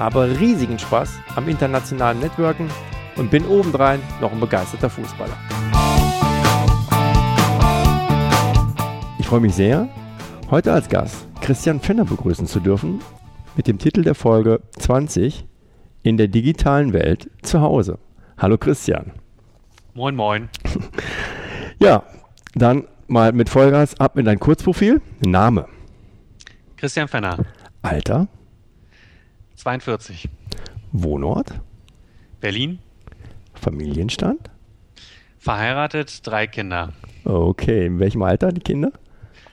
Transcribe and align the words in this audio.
habe 0.00 0.40
riesigen 0.40 0.78
Spaß 0.78 1.20
am 1.36 1.46
internationalen 1.46 2.20
Networken 2.20 2.70
und 3.16 3.30
bin 3.30 3.46
obendrein 3.46 4.00
noch 4.22 4.32
ein 4.32 4.40
begeisterter 4.40 4.88
Fußballer. 4.88 5.36
Ich 9.18 9.26
freue 9.26 9.40
mich 9.40 9.54
sehr, 9.54 9.90
heute 10.50 10.72
als 10.72 10.88
Gast 10.88 11.28
Christian 11.42 11.80
Fenner 11.80 12.06
begrüßen 12.06 12.46
zu 12.46 12.60
dürfen, 12.60 13.00
mit 13.56 13.66
dem 13.66 13.78
Titel 13.78 14.02
der 14.02 14.14
Folge 14.14 14.62
20 14.78 15.46
in 16.02 16.16
der 16.16 16.28
digitalen 16.28 16.94
Welt 16.94 17.30
zu 17.42 17.60
Hause. 17.60 17.98
Hallo 18.38 18.56
Christian. 18.56 19.12
Moin, 19.94 20.16
moin. 20.16 20.48
Ja, 21.82 22.02
dann 22.54 22.86
mal 23.06 23.32
mit 23.32 23.48
Vollgas 23.48 23.98
ab 23.98 24.18
in 24.18 24.26
dein 24.26 24.38
Kurzprofil. 24.38 25.00
Name. 25.20 25.66
Christian 26.76 27.08
Fenner. 27.08 27.38
Alter. 27.80 28.28
42. 29.60 30.28
Wohnort. 30.92 31.52
Berlin. 32.40 32.78
Familienstand. 33.52 34.50
Verheiratet, 35.38 36.26
drei 36.26 36.46
Kinder. 36.46 36.94
Okay, 37.24 37.86
in 37.86 37.98
welchem 37.98 38.22
Alter 38.22 38.52
die 38.52 38.62
Kinder? 38.62 38.90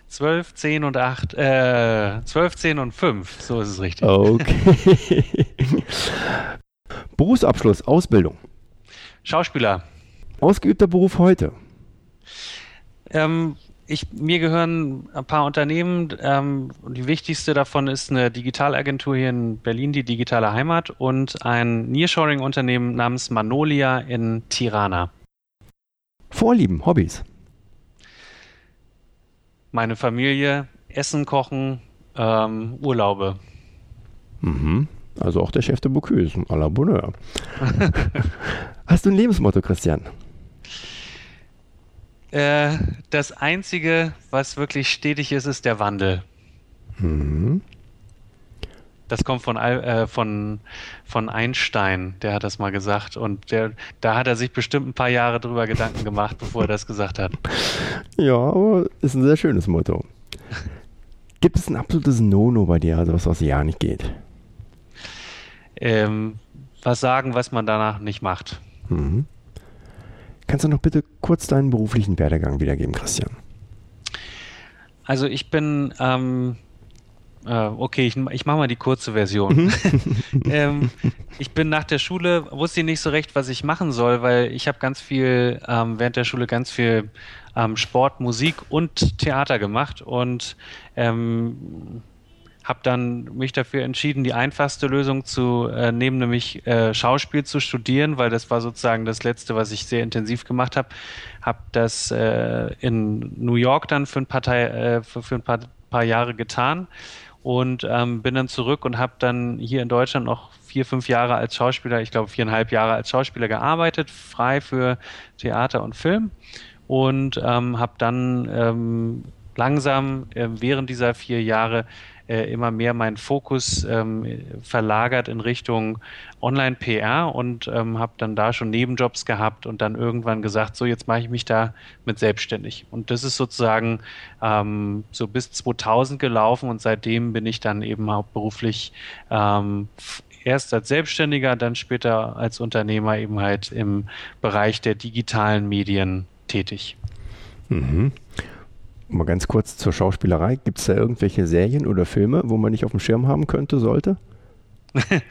12, 0.08 0.54
10 0.54 0.84
und 0.86 0.96
8, 0.96 1.34
äh, 1.34 2.22
12, 2.24 2.56
10 2.56 2.80
und 2.80 2.94
5, 2.94 3.42
so 3.42 3.60
ist 3.60 3.68
es 3.68 3.82
richtig. 3.82 4.08
Okay. 4.08 5.26
Berufsabschluss, 7.18 7.82
Ausbildung. 7.82 8.38
Schauspieler. 9.24 9.84
Ausgeübter 10.40 10.88
Beruf 10.88 11.18
heute. 11.18 11.52
Ähm, 13.10 13.58
ich, 13.88 14.12
mir 14.12 14.40
gehören 14.40 15.10
ein 15.14 15.26
paar 15.26 15.46
Unternehmen. 15.46 16.10
Ähm, 16.22 16.72
die 16.90 17.08
wichtigste 17.08 17.54
davon 17.54 17.88
ist 17.88 18.12
eine 18.12 18.30
Digitalagentur 18.30 19.16
hier 19.16 19.30
in 19.30 19.58
Berlin, 19.58 19.94
die 19.94 20.04
Digitale 20.04 20.52
Heimat, 20.52 20.90
und 20.90 21.46
ein 21.46 21.90
Nearshoring-Unternehmen 21.90 22.96
namens 22.96 23.30
Manolia 23.30 24.00
in 24.00 24.44
Tirana. 24.50 25.12
Vorlieben, 26.30 26.86
Hobbys. 26.86 27.24
Meine 29.72 29.96
Familie, 29.96 30.68
Essen 30.90 31.26
kochen, 31.26 31.82
ähm, 32.16 32.80
Urlaube. 32.82 33.36
Mhm. 34.42 34.88
Also 35.20 35.42
auch 35.42 35.52
der 35.52 35.62
Chef 35.62 35.80
de 35.80 35.92
Bocuse, 35.92 36.38
à 36.50 36.58
la 36.58 36.68
Bonheur. 36.68 37.14
Hast 38.86 39.06
du 39.06 39.10
ein 39.10 39.16
Lebensmotto, 39.16 39.62
Christian? 39.62 40.02
Äh, 42.32 42.78
das 43.10 43.32
Einzige, 43.32 44.14
was 44.32 44.58
wirklich 44.58 44.90
stetig 44.90 45.32
ist, 45.32 45.46
ist 45.46 45.66
der 45.66 45.80
Wandel. 45.80 46.24
Mhm. 46.98 47.62
Das 49.08 49.24
kommt 49.24 49.42
von, 49.42 49.56
äh, 49.56 50.06
von, 50.08 50.60
von 51.06 51.30
Einstein, 51.30 52.16
der 52.22 52.34
hat 52.34 52.44
das 52.44 52.60
mal 52.60 52.72
gesagt. 52.72 53.16
Und 53.16 53.52
der, 53.52 53.72
da 54.02 54.16
hat 54.16 54.28
er 54.28 54.36
sich 54.36 54.52
bestimmt 54.52 54.88
ein 54.88 54.94
paar 54.94 55.08
Jahre 55.08 55.40
drüber 55.40 55.66
Gedanken 55.66 56.04
gemacht, 56.04 56.38
bevor 56.38 56.64
er 56.64 56.68
das 56.68 56.86
gesagt 56.86 57.18
hat. 57.20 57.32
Ja, 58.18 58.36
aber 58.36 58.88
ist 59.02 59.14
ein 59.14 59.24
sehr 59.24 59.38
schönes 59.38 59.68
Motto. 59.68 60.04
Gibt 61.40 61.56
es 61.56 61.70
ein 61.70 61.78
absolutes 61.78 62.20
No-No 62.20 62.66
bei 62.66 62.80
dir, 62.80 62.98
also 62.98 63.14
was, 63.14 63.26
was 63.26 63.40
ja 63.40 63.64
nicht 63.64 63.80
geht? 63.80 64.12
Ähm, 65.78 66.40
was 66.84 67.00
sagen, 67.00 67.34
was 67.34 67.52
man 67.52 67.66
danach 67.66 68.00
nicht 68.00 68.22
macht. 68.22 68.60
Mhm. 68.90 69.26
Kannst 70.48 70.64
du 70.64 70.70
noch 70.70 70.80
bitte 70.80 71.04
kurz 71.22 71.48
deinen 71.48 71.70
beruflichen 71.70 72.18
Werdegang 72.18 72.60
wiedergeben, 72.60 72.94
Christian? 72.94 73.36
Also 75.04 75.28
ich 75.28 75.52
bin 75.52 75.94
ähm, 76.00 76.58
Uh, 77.48 77.74
okay, 77.78 78.06
ich, 78.06 78.18
ich 78.32 78.46
mache 78.46 78.58
mal 78.58 78.68
die 78.68 78.76
kurze 78.76 79.14
Version. 79.14 79.56
Mhm. 79.56 79.72
ähm, 80.50 80.92
ich 81.40 81.52
bin 81.52 81.70
nach 81.70 81.86
der 81.86 81.98
Schule, 81.98 82.52
wusste 82.52 82.84
nicht 82.84 83.00
so 83.00 83.10
recht, 83.10 83.36
was 83.36 83.48
ich 83.48 83.64
machen 83.64 83.94
soll, 83.94 84.22
weil 84.22 84.52
ich 84.52 84.68
habe 84.68 84.80
ganz 84.80 85.00
viel, 85.00 85.62
ähm, 85.66 85.98
während 85.98 86.18
der 86.18 86.26
Schule 86.26 86.46
ganz 86.46 86.72
viel 86.72 87.10
ähm, 87.56 87.78
Sport, 87.78 88.20
Musik 88.20 88.56
und 88.68 89.18
Theater 89.18 89.60
gemacht 89.60 90.02
und 90.02 90.58
ähm, 90.98 92.02
habe 92.68 92.80
dann 92.84 93.24
mich 93.38 93.54
dafür 93.54 93.84
entschieden, 93.84 94.26
die 94.26 94.34
einfachste 94.34 94.88
Lösung 94.88 95.24
zu 95.24 95.70
äh, 95.70 95.94
nehmen, 95.94 96.18
nämlich 96.18 96.68
äh, 96.68 96.94
Schauspiel 96.94 97.46
zu 97.46 97.62
studieren, 97.62 98.18
weil 98.18 98.30
das 98.30 98.52
war 98.52 98.60
sozusagen 98.60 99.06
das 99.06 99.24
Letzte, 99.24 99.56
was 99.56 99.72
ich 99.72 99.86
sehr 99.86 100.04
intensiv 100.04 100.44
gemacht 100.44 100.76
habe. 100.76 100.90
Habe 101.42 101.60
das 101.72 102.12
äh, 102.12 102.76
in 102.82 103.32
New 103.38 103.56
York 103.56 103.88
dann 103.88 104.06
für 104.06 104.20
ein 104.20 104.26
paar, 104.26 104.46
äh, 104.48 105.02
für, 105.02 105.24
für 105.24 105.36
ein 105.36 105.44
paar, 105.44 105.60
paar 105.90 106.04
Jahre 106.04 106.34
getan 106.34 106.88
und 107.42 107.88
ähm, 107.90 108.22
bin 108.22 108.36
dann 108.36 108.50
zurück 108.50 108.84
und 108.84 108.98
habe 108.98 109.14
dann 109.20 109.60
hier 109.60 109.82
in 109.82 109.88
Deutschland 109.88 110.26
noch 110.26 110.52
vier, 110.66 110.84
fünf 110.86 111.08
Jahre 111.08 111.36
als 111.36 111.56
Schauspieler, 111.56 112.02
ich 112.02 112.12
glaube 112.12 112.28
viereinhalb 112.28 112.74
Jahre 112.74 112.96
als 112.96 113.10
Schauspieler 113.10 113.48
gearbeitet, 113.48 114.12
frei 114.12 114.60
für 114.60 114.98
Theater 115.38 115.84
und 115.84 115.96
Film 115.96 116.32
und 116.88 117.42
ähm, 117.42 117.80
habe 117.80 117.94
dann 117.98 118.50
ähm, 118.52 119.24
langsam 119.56 120.28
äh, 120.36 120.50
während 120.50 120.90
dieser 120.90 121.14
vier 121.14 121.42
Jahre 121.42 121.86
äh, 122.28 122.52
immer 122.52 122.72
mehr 122.72 122.94
meinen 122.94 123.18
Fokus 123.18 123.84
ähm, 123.84 124.42
verlagert 124.62 125.28
in 125.28 125.40
Richtung 125.40 126.00
Online-PR 126.42 127.34
und 127.34 127.68
ähm, 127.68 128.00
habe 128.00 128.14
dann 128.18 128.36
da 128.36 128.54
schon 128.54 128.70
Nebenjobs 128.70 129.26
gehabt 129.26 129.66
und 129.66 129.82
dann 129.82 129.96
irgendwann 129.96 130.42
gesagt, 130.42 130.76
so 130.76 130.86
jetzt 130.86 131.08
mache 131.08 131.20
ich 131.20 131.30
mich 131.30 131.46
da 131.46 131.74
mit 132.06 132.20
selbstständig. 132.20 132.86
Und 132.92 133.12
das 133.12 133.24
ist 133.24 133.38
sozusagen 133.38 134.00
ähm, 134.42 135.04
so 135.12 135.28
bis 135.28 135.52
2000 135.52 136.20
gelaufen 136.20 136.70
und 136.70 136.82
seitdem 136.82 137.34
bin 137.34 137.46
ich 137.46 137.60
dann 137.60 137.82
eben 137.82 138.12
hauptberuflich 138.12 138.92
ähm, 139.32 139.88
erst 140.44 140.74
als 140.74 140.88
Selbstständiger, 140.88 141.56
dann 141.56 141.76
später 141.76 142.38
als 142.38 142.60
Unternehmer 142.60 143.18
eben 143.18 143.40
halt 143.40 143.72
im 143.72 144.06
Bereich 144.42 144.80
der 144.82 144.96
digitalen 144.96 145.68
Medien 145.68 146.26
tätig. 146.48 146.98
Mhm. 147.70 148.12
Mal 149.10 149.24
ganz 149.24 149.48
kurz 149.48 149.78
zur 149.78 149.94
Schauspielerei. 149.94 150.58
Gibt 150.58 150.80
es 150.80 150.86
da 150.86 150.94
irgendwelche 150.94 151.48
Serien 151.48 151.88
oder 151.88 152.06
Filme, 152.06 152.42
wo 152.46 152.58
man 152.58 152.72
nicht 152.72 152.84
auf 152.84 152.92
dem 152.92 153.00
Schirm 153.00 153.28
haben 153.28 153.48
könnte, 153.48 153.80
sollte? 153.80 154.18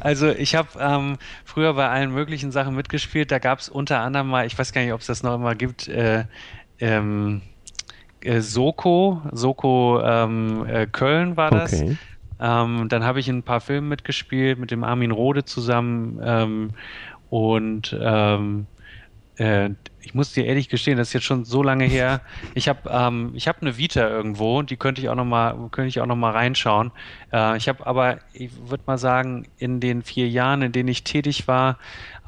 also 0.00 0.28
ich 0.28 0.54
habe 0.54 0.68
ähm, 0.78 1.16
früher 1.44 1.74
bei 1.74 1.88
allen 1.88 2.12
möglichen 2.12 2.50
Sachen 2.50 2.74
mitgespielt. 2.74 3.30
Da 3.30 3.38
gab 3.38 3.60
es 3.60 3.68
unter 3.68 4.00
anderem 4.00 4.28
mal, 4.28 4.46
ich 4.46 4.58
weiß 4.58 4.72
gar 4.72 4.82
nicht, 4.82 4.92
ob 4.92 5.00
es 5.00 5.06
das 5.06 5.22
noch 5.22 5.34
immer 5.34 5.54
gibt, 5.54 5.88
äh, 5.88 6.24
ähm, 6.80 7.42
äh, 8.22 8.40
Soko, 8.40 9.22
Soko 9.32 10.00
ähm, 10.02 10.66
äh, 10.66 10.86
Köln 10.86 11.36
war 11.36 11.50
das. 11.50 11.72
Okay. 11.72 11.96
Ähm, 12.40 12.88
dann 12.88 13.04
habe 13.04 13.20
ich 13.20 13.28
in 13.28 13.38
ein 13.38 13.42
paar 13.42 13.60
Filmen 13.60 13.88
mitgespielt 13.88 14.58
mit 14.58 14.70
dem 14.70 14.82
Armin 14.82 15.10
Rode 15.10 15.44
zusammen 15.44 16.18
ähm, 16.24 16.70
und 17.28 17.96
ähm, 18.00 18.66
äh, 19.40 19.70
ich 20.02 20.14
muss 20.14 20.32
dir 20.32 20.44
ehrlich 20.44 20.68
gestehen, 20.68 20.98
das 20.98 21.08
ist 21.08 21.14
jetzt 21.14 21.24
schon 21.24 21.44
so 21.44 21.62
lange 21.62 21.84
her. 21.84 22.20
Ich 22.54 22.68
habe 22.68 22.90
ähm, 22.90 23.32
ich 23.34 23.48
habe 23.48 23.60
eine 23.62 23.78
Vita 23.78 24.08
irgendwo, 24.08 24.62
die 24.62 24.76
könnte 24.76 25.00
ich 25.00 25.08
auch 25.08 25.14
noch 25.14 25.24
mal 25.24 25.54
könnte 25.70 25.88
ich 25.88 26.00
auch 26.00 26.06
noch 26.06 26.16
mal 26.16 26.32
reinschauen. 26.32 26.90
Äh, 27.32 27.56
ich 27.56 27.68
habe 27.68 27.86
aber 27.86 28.18
ich 28.32 28.50
würde 28.68 28.82
mal 28.86 28.98
sagen, 28.98 29.46
in 29.58 29.80
den 29.80 30.02
vier 30.02 30.28
Jahren, 30.28 30.62
in 30.62 30.72
denen 30.72 30.88
ich 30.88 31.04
tätig 31.04 31.48
war, 31.48 31.78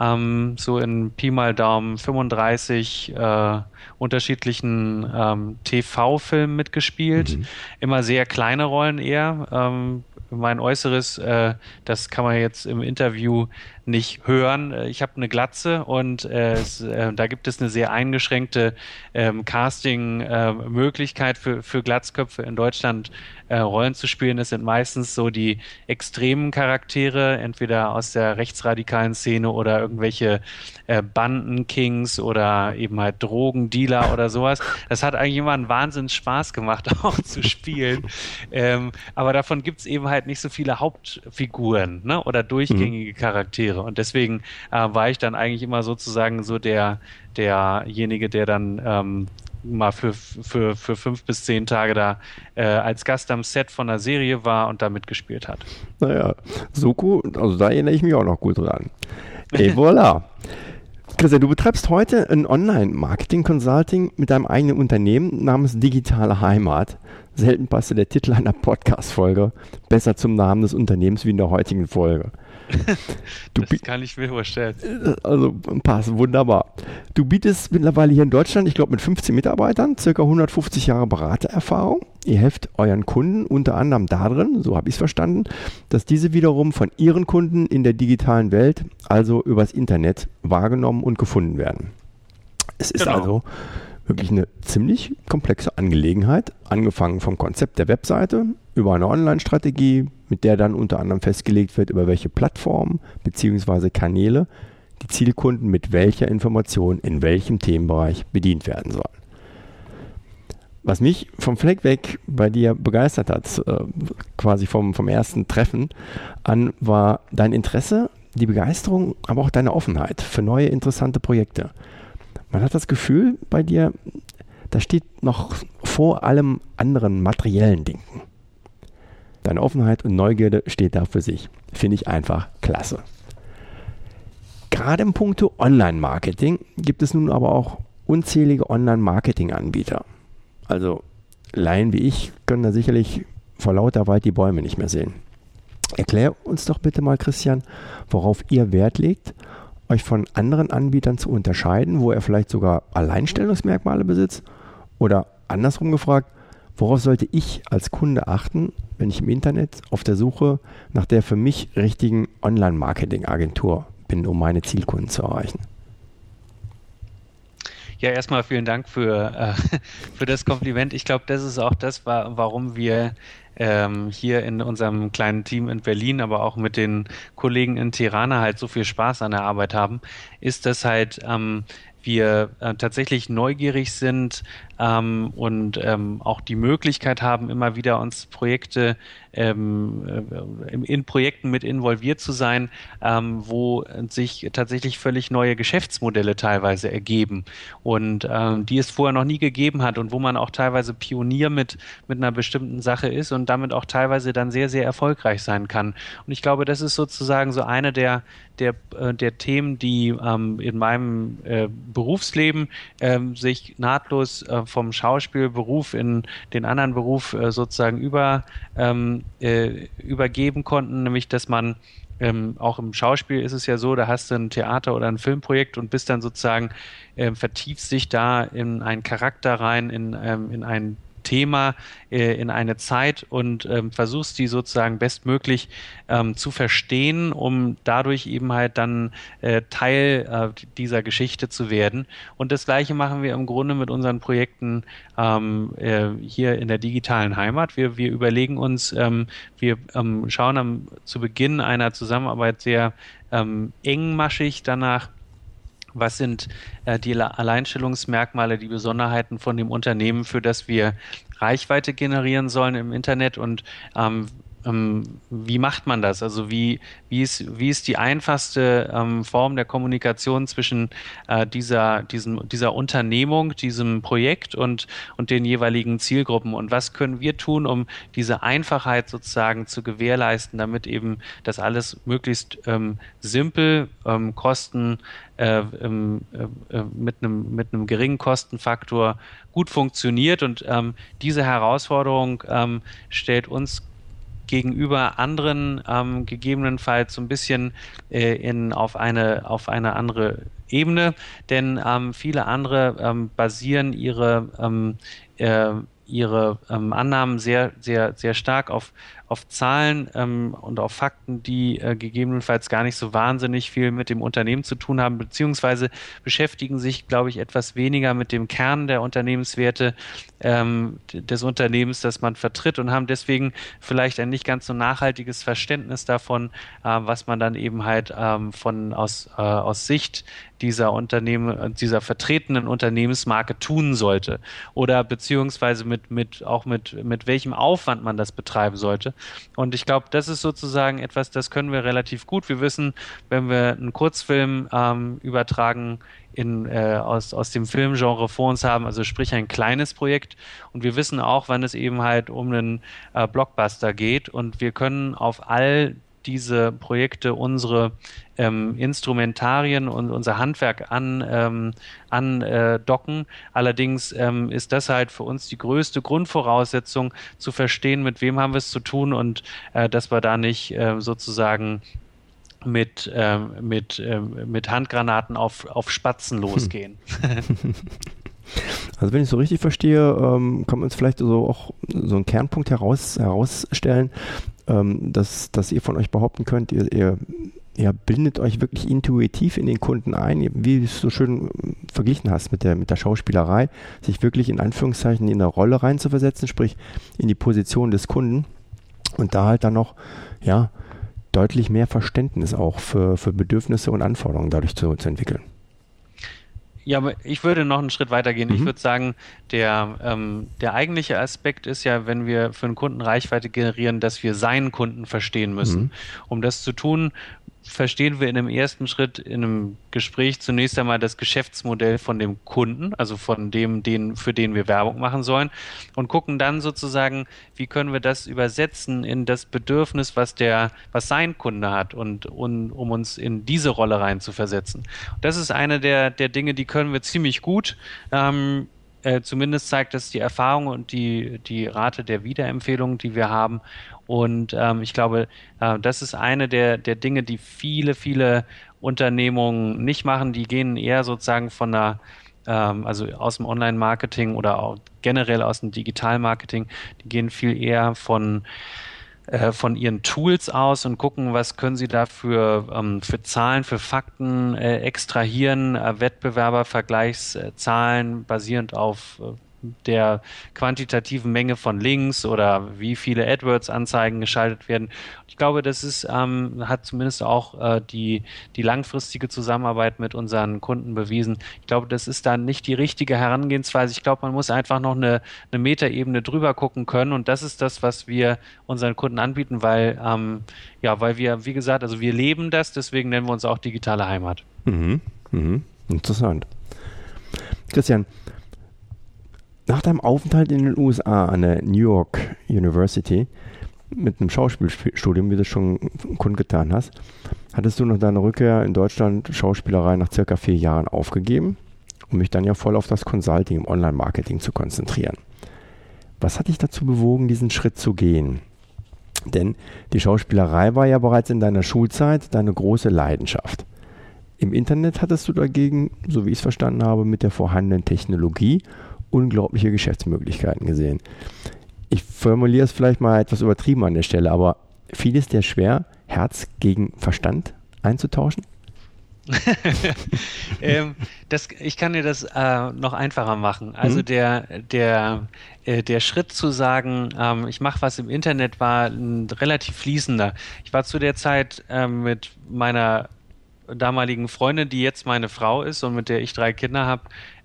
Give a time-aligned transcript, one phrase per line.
[0.01, 3.61] ähm, so in Pi mal Daumen 35 äh,
[3.99, 7.39] unterschiedlichen ähm, TV-Filmen mitgespielt.
[7.39, 7.47] Mhm.
[7.81, 9.49] Immer sehr kleine Rollen eher.
[9.51, 11.55] Ähm, mein Äußeres, äh,
[11.85, 13.47] das kann man jetzt im Interview
[13.87, 14.73] nicht hören.
[14.73, 18.75] Äh, ich habe eine Glatze und äh, es, äh, da gibt es eine sehr eingeschränkte
[19.15, 23.11] ähm, Casting-Möglichkeit für, für Glatzköpfe in Deutschland
[23.53, 24.39] äh, Rollen zu spielen.
[24.39, 30.41] Das sind meistens so die extremen Charaktere, entweder aus der rechtsradikalen Szene oder irgendwelche
[30.87, 34.61] äh, Bandenkings oder eben halt Drogendealer oder sowas.
[34.89, 38.07] Das hat eigentlich immer einen Wahnsinns Spaß gemacht, auch zu spielen.
[38.51, 42.23] Ähm, aber davon gibt es eben halt nicht so viele Hauptfiguren ne?
[42.25, 43.17] oder durchgängige mhm.
[43.17, 43.72] Charaktere.
[43.73, 43.83] Wäre.
[43.83, 46.99] Und deswegen äh, war ich dann eigentlich immer sozusagen so der,
[47.37, 49.27] derjenige, der dann ähm,
[49.65, 52.19] mal für, für, für fünf bis zehn Tage da
[52.55, 55.61] äh, als Gast am Set von der Serie war und da mitgespielt hat.
[56.01, 56.35] Naja,
[56.73, 58.91] Soko, also da erinnere ich mich auch noch gut dran.
[59.53, 60.23] Et voilà.
[61.19, 66.99] Christian, du betreibst heute ein Online-Marketing-Consulting mit deinem eigenen Unternehmen namens Digitale Heimat.
[67.35, 69.53] Selten passte der Titel einer Podcast-Folge
[69.89, 72.33] besser zum Namen des Unternehmens wie in der heutigen Folge.
[73.55, 74.75] Du das kann ich mir vorstellen.
[75.23, 76.73] Also passt, wunderbar.
[77.15, 82.01] Du bietest mittlerweile hier in Deutschland, ich glaube mit 15 Mitarbeitern, circa 150 Jahre Beratererfahrung.
[82.25, 85.45] Ihr helft euren Kunden unter anderem darin, so habe ich es verstanden,
[85.89, 91.19] dass diese wiederum von ihren Kunden in der digitalen Welt, also übers Internet, wahrgenommen und
[91.19, 91.91] gefunden werden.
[92.79, 93.19] Es ist genau.
[93.19, 93.43] also
[94.07, 100.57] wirklich eine ziemlich komplexe Angelegenheit, angefangen vom Konzept der Webseite über eine Online-Strategie, mit der
[100.57, 103.91] dann unter anderem festgelegt wird, über welche Plattformen bzw.
[103.91, 104.47] Kanäle
[105.03, 109.05] die Zielkunden mit welcher Information in welchem Themenbereich bedient werden sollen.
[110.85, 113.85] Was mich vom Fleck weg bei dir begeistert hat, äh,
[114.39, 115.91] quasi vom, vom ersten Treffen
[116.45, 121.73] an, war dein Interesse, die Begeisterung, aber auch deine Offenheit für neue interessante Projekte.
[122.51, 123.93] Man hat das Gefühl bei dir,
[124.71, 128.01] da steht noch vor allem anderen materiellen Dingen.
[129.43, 131.49] Deine Offenheit und Neugierde steht da für sich.
[131.73, 133.01] Finde ich einfach klasse.
[134.71, 140.05] Gerade im Punkto Online-Marketing gibt es nun aber auch unzählige Online-Marketing-Anbieter.
[140.67, 141.03] Also
[141.53, 143.27] Laien wie ich können da sicherlich
[143.59, 145.15] vor lauter Wald die Bäume nicht mehr sehen.
[145.97, 147.63] Erklär uns doch bitte mal, Christian,
[148.09, 149.35] worauf ihr Wert legt
[149.93, 154.43] euch von anderen Anbietern zu unterscheiden, wo er vielleicht sogar Alleinstellungsmerkmale besitzt?
[154.99, 156.31] Oder andersrum gefragt,
[156.77, 158.73] worauf sollte ich als Kunde achten,
[159.03, 160.61] wenn ich im Internet auf der Suche
[160.93, 165.59] nach der für mich richtigen Online-Marketing-Agentur bin, um meine Zielkunden zu erreichen?
[167.99, 169.79] Ja, erstmal vielen Dank für, äh,
[170.15, 170.95] für das Kompliment.
[170.95, 173.17] Ich glaube, das ist auch das, warum wir
[173.57, 178.41] ähm, hier in unserem kleinen Team in Berlin, aber auch mit den Kollegen in Tirana
[178.41, 180.01] halt so viel Spaß an der Arbeit haben,
[180.41, 181.65] ist, dass halt ähm,
[182.05, 184.45] wir äh, tatsächlich neugierig sind
[184.83, 188.97] ähm, und ähm, auch die Möglichkeit haben, immer wieder uns Projekte
[189.33, 190.27] ähm,
[190.67, 192.69] äh, in Projekten mit involviert zu sein,
[193.01, 197.45] ähm, wo sich tatsächlich völlig neue Geschäftsmodelle teilweise ergeben
[197.83, 201.49] und ähm, die es vorher noch nie gegeben hat und wo man auch teilweise Pionier
[201.49, 201.79] mit,
[202.09, 205.95] mit einer bestimmten Sache ist und damit auch teilweise dann sehr, sehr erfolgreich sein kann.
[206.27, 208.23] Und ich glaube, das ist sozusagen so eine der,
[208.59, 212.69] der, äh, der Themen, die ähm, in meinem äh, Berufsleben
[213.35, 216.23] sich nahtlos äh, vom Schauspielberuf in
[216.53, 218.45] den anderen Beruf äh, sozusagen über,
[218.77, 221.77] ähm, äh, übergeben konnten, nämlich dass man
[222.21, 225.19] ähm, auch im Schauspiel ist es ja so, da hast du ein Theater oder ein
[225.19, 226.71] Filmprojekt und bist dann sozusagen,
[227.17, 230.97] äh, vertiefst dich da in einen Charakter rein, in, ähm, in ein
[231.33, 231.75] Thema
[232.11, 235.71] äh, in eine Zeit und ähm, versuchst die sozusagen bestmöglich
[236.09, 242.07] ähm, zu verstehen, um dadurch eben halt dann äh, Teil äh, dieser Geschichte zu werden.
[242.37, 244.85] Und das Gleiche machen wir im Grunde mit unseren Projekten
[245.17, 247.79] ähm, äh, hier in der digitalen Heimat.
[247.79, 249.27] Wir, wir überlegen uns, ähm,
[249.59, 252.93] wir ähm, schauen am, zu Beginn einer Zusammenarbeit sehr
[253.31, 255.09] ähm, engmaschig danach,
[255.95, 256.49] was sind
[256.85, 260.95] äh, die Alleinstellungsmerkmale, die Besonderheiten von dem Unternehmen, für das wir
[261.43, 264.29] Reichweite generieren sollen im Internet und ähm,
[264.65, 266.23] ähm, wie macht man das?
[266.23, 270.91] Also wie, wie, ist, wie ist die einfachste ähm, Form der Kommunikation zwischen
[271.29, 276.55] äh, dieser, diesem, dieser Unternehmung, diesem Projekt und, und den jeweiligen Zielgruppen?
[276.55, 282.01] Und was können wir tun, um diese Einfachheit sozusagen zu gewährleisten, damit eben das alles
[282.05, 284.99] möglichst ähm, simpel, ähm, kosten,
[285.43, 289.19] äh, ähm, äh, äh, mit, einem, mit einem geringen Kostenfaktor
[289.51, 290.45] gut funktioniert.
[290.45, 293.83] Und ähm, diese Herausforderung ähm, stellt uns
[294.47, 297.75] gegenüber anderen ähm, gegebenenfalls so ein bisschen
[298.11, 301.15] äh, in, auf, eine, auf eine andere Ebene,
[301.51, 304.97] denn ähm, viele andere ähm, basieren ihre, ähm,
[305.39, 305.73] äh,
[306.07, 308.93] ihre ähm, Annahmen sehr, sehr, sehr stark auf,
[309.33, 314.11] auf Zahlen ähm, und auf Fakten, die äh, gegebenenfalls gar nicht so wahnsinnig viel mit
[314.11, 315.89] dem Unternehmen zu tun haben, beziehungsweise
[316.23, 319.95] beschäftigen sich, glaube ich, etwas weniger mit dem Kern der Unternehmenswerte
[320.41, 325.43] ähm, des Unternehmens, das man vertritt und haben deswegen vielleicht ein nicht ganz so nachhaltiges
[325.43, 326.51] Verständnis davon,
[326.85, 330.27] äh, was man dann eben halt ähm, von aus, äh, aus Sicht
[330.63, 334.39] dieser Unternehmen, dieser vertretenen Unternehmensmarke tun sollte
[334.75, 339.15] oder beziehungsweise mit, mit auch mit, mit welchem Aufwand man das betreiben sollte.
[339.57, 342.49] Und ich glaube, das ist sozusagen etwas, das können wir relativ gut.
[342.49, 342.95] Wir wissen,
[343.29, 345.99] wenn wir einen Kurzfilm ähm, übertragen
[346.35, 350.37] in, äh, aus, aus dem Filmgenre vor uns haben, also sprich ein kleines Projekt.
[350.73, 352.81] Und wir wissen auch, wann es eben halt um einen
[353.13, 354.29] äh, Blockbuster geht.
[354.29, 357.93] Und wir können auf all diese Projekte unsere
[358.39, 361.73] ähm, Instrumentarien und unser Handwerk an, ähm,
[362.11, 363.21] andocken.
[363.21, 368.39] Äh, Allerdings ähm, ist das halt für uns die größte Grundvoraussetzung, zu verstehen, mit wem
[368.41, 369.43] haben wir es zu tun und
[369.75, 371.83] äh, dass wir da nicht äh, sozusagen
[372.65, 376.99] mit, äh, mit, äh, mit Handgranaten auf, auf Spatzen losgehen.
[378.99, 382.27] Also wenn ich so richtig verstehe, ähm, kann man uns vielleicht so auch so einen
[382.27, 384.11] Kernpunkt heraus, herausstellen,
[384.67, 387.19] ähm, dass, dass ihr von euch behaupten könnt, ihr, ihr,
[387.77, 391.51] ihr bindet euch wirklich intuitiv in den Kunden ein, wie du es so schön
[391.93, 393.69] verglichen hast mit der, mit der Schauspielerei,
[394.03, 396.77] sich wirklich in Anführungszeichen in eine Rolle reinzuversetzen, sprich
[397.19, 398.45] in die Position des Kunden
[399.17, 399.95] und da halt dann noch,
[400.43, 400.71] ja,
[401.33, 405.41] deutlich mehr Verständnis auch für, für Bedürfnisse und Anforderungen dadurch zu, zu entwickeln.
[406.85, 408.49] Ja, aber ich würde noch einen Schritt weiter gehen.
[408.49, 408.55] Mhm.
[408.55, 409.15] Ich würde sagen,
[409.51, 414.23] der, ähm, der eigentliche Aspekt ist ja, wenn wir für einen Kunden Reichweite generieren, dass
[414.23, 415.83] wir seinen Kunden verstehen müssen.
[415.83, 415.91] Mhm.
[416.29, 417.13] Um das zu tun,
[417.65, 422.45] verstehen wir in einem ersten Schritt in einem Gespräch zunächst einmal das Geschäftsmodell von dem
[422.45, 425.51] Kunden, also von dem, den, für den wir Werbung machen sollen
[425.95, 431.09] und gucken dann sozusagen, wie können wir das übersetzen in das Bedürfnis, was der, was
[431.09, 434.83] sein Kunde hat und, und um uns in diese Rolle rein zu versetzen.
[435.21, 437.77] Das ist eine der, der Dinge, die können wir ziemlich gut.
[438.11, 438.69] Ähm,
[439.03, 443.61] äh, zumindest zeigt das die Erfahrung und die, die Rate der Wiederempfehlungen, die wir haben.
[444.13, 445.27] Und ähm, ich glaube,
[445.59, 448.45] äh, das ist eine der, der Dinge, die viele, viele
[448.83, 450.35] Unternehmungen nicht machen.
[450.35, 451.99] Die gehen eher sozusagen von der
[452.47, 456.67] ähm, also aus dem Online-Marketing oder auch generell aus dem Digital-Marketing,
[457.03, 458.43] die gehen viel eher von
[459.29, 463.65] äh, von ihren Tools aus und gucken, was können sie da für, ähm, für Zahlen,
[463.65, 469.33] für Fakten äh, extrahieren, äh, Wettbewerbervergleichszahlen basierend auf äh,
[469.87, 470.23] der
[470.55, 474.91] quantitativen Menge von Links oder wie viele AdWords-Anzeigen geschaltet werden.
[475.29, 478.23] Ich glaube, das ist, ähm, hat zumindest auch äh, die,
[478.57, 481.39] die langfristige Zusammenarbeit mit unseren Kunden bewiesen.
[481.61, 483.93] Ich glaube, das ist dann nicht die richtige Herangehensweise.
[483.93, 487.63] Ich glaube, man muss einfach noch eine, eine Metaebene drüber gucken können und das ist
[487.63, 490.43] das, was wir unseren Kunden anbieten, weil, ähm,
[490.83, 494.07] ja, weil wir, wie gesagt, also wir leben das, deswegen nennen wir uns auch digitale
[494.07, 494.43] Heimat.
[494.65, 495.01] Mhm.
[495.31, 495.63] Mhm.
[495.89, 496.47] Interessant.
[497.73, 498.07] Christian,
[499.67, 503.27] nach deinem Aufenthalt in den USA an der New York University
[503.95, 505.79] mit einem Schauspielstudium, wie du schon
[506.19, 506.93] kundgetan hast,
[507.53, 511.57] hattest du nach deiner Rückkehr in Deutschland Schauspielerei nach circa vier Jahren aufgegeben,
[512.11, 515.17] um mich dann ja voll auf das Consulting im Online-Marketing zu konzentrieren.
[516.21, 518.41] Was hat dich dazu bewogen, diesen Schritt zu gehen?
[519.27, 519.55] Denn
[519.93, 523.67] die Schauspielerei war ja bereits in deiner Schulzeit deine große Leidenschaft.
[524.39, 528.63] Im Internet hattest du dagegen, so wie ich es verstanden habe, mit der vorhandenen Technologie
[529.13, 530.99] unglaubliche Geschäftsmöglichkeiten gesehen.
[531.89, 534.57] Ich formuliere es vielleicht mal etwas übertrieben an der Stelle, aber
[534.93, 538.45] fiel es dir schwer, Herz gegen Verstand einzutauschen?
[540.61, 540.97] ähm,
[541.29, 543.77] das, ich kann dir das äh, noch einfacher machen.
[543.77, 544.05] Also mhm.
[544.07, 545.29] der, der,
[545.65, 550.35] äh, der Schritt zu sagen, ähm, ich mache was im Internet, war ein relativ fließender.
[550.65, 553.09] Ich war zu der Zeit äh, mit meiner
[553.73, 557.03] damaligen Freundin, die jetzt meine Frau ist und mit der ich drei Kinder habe,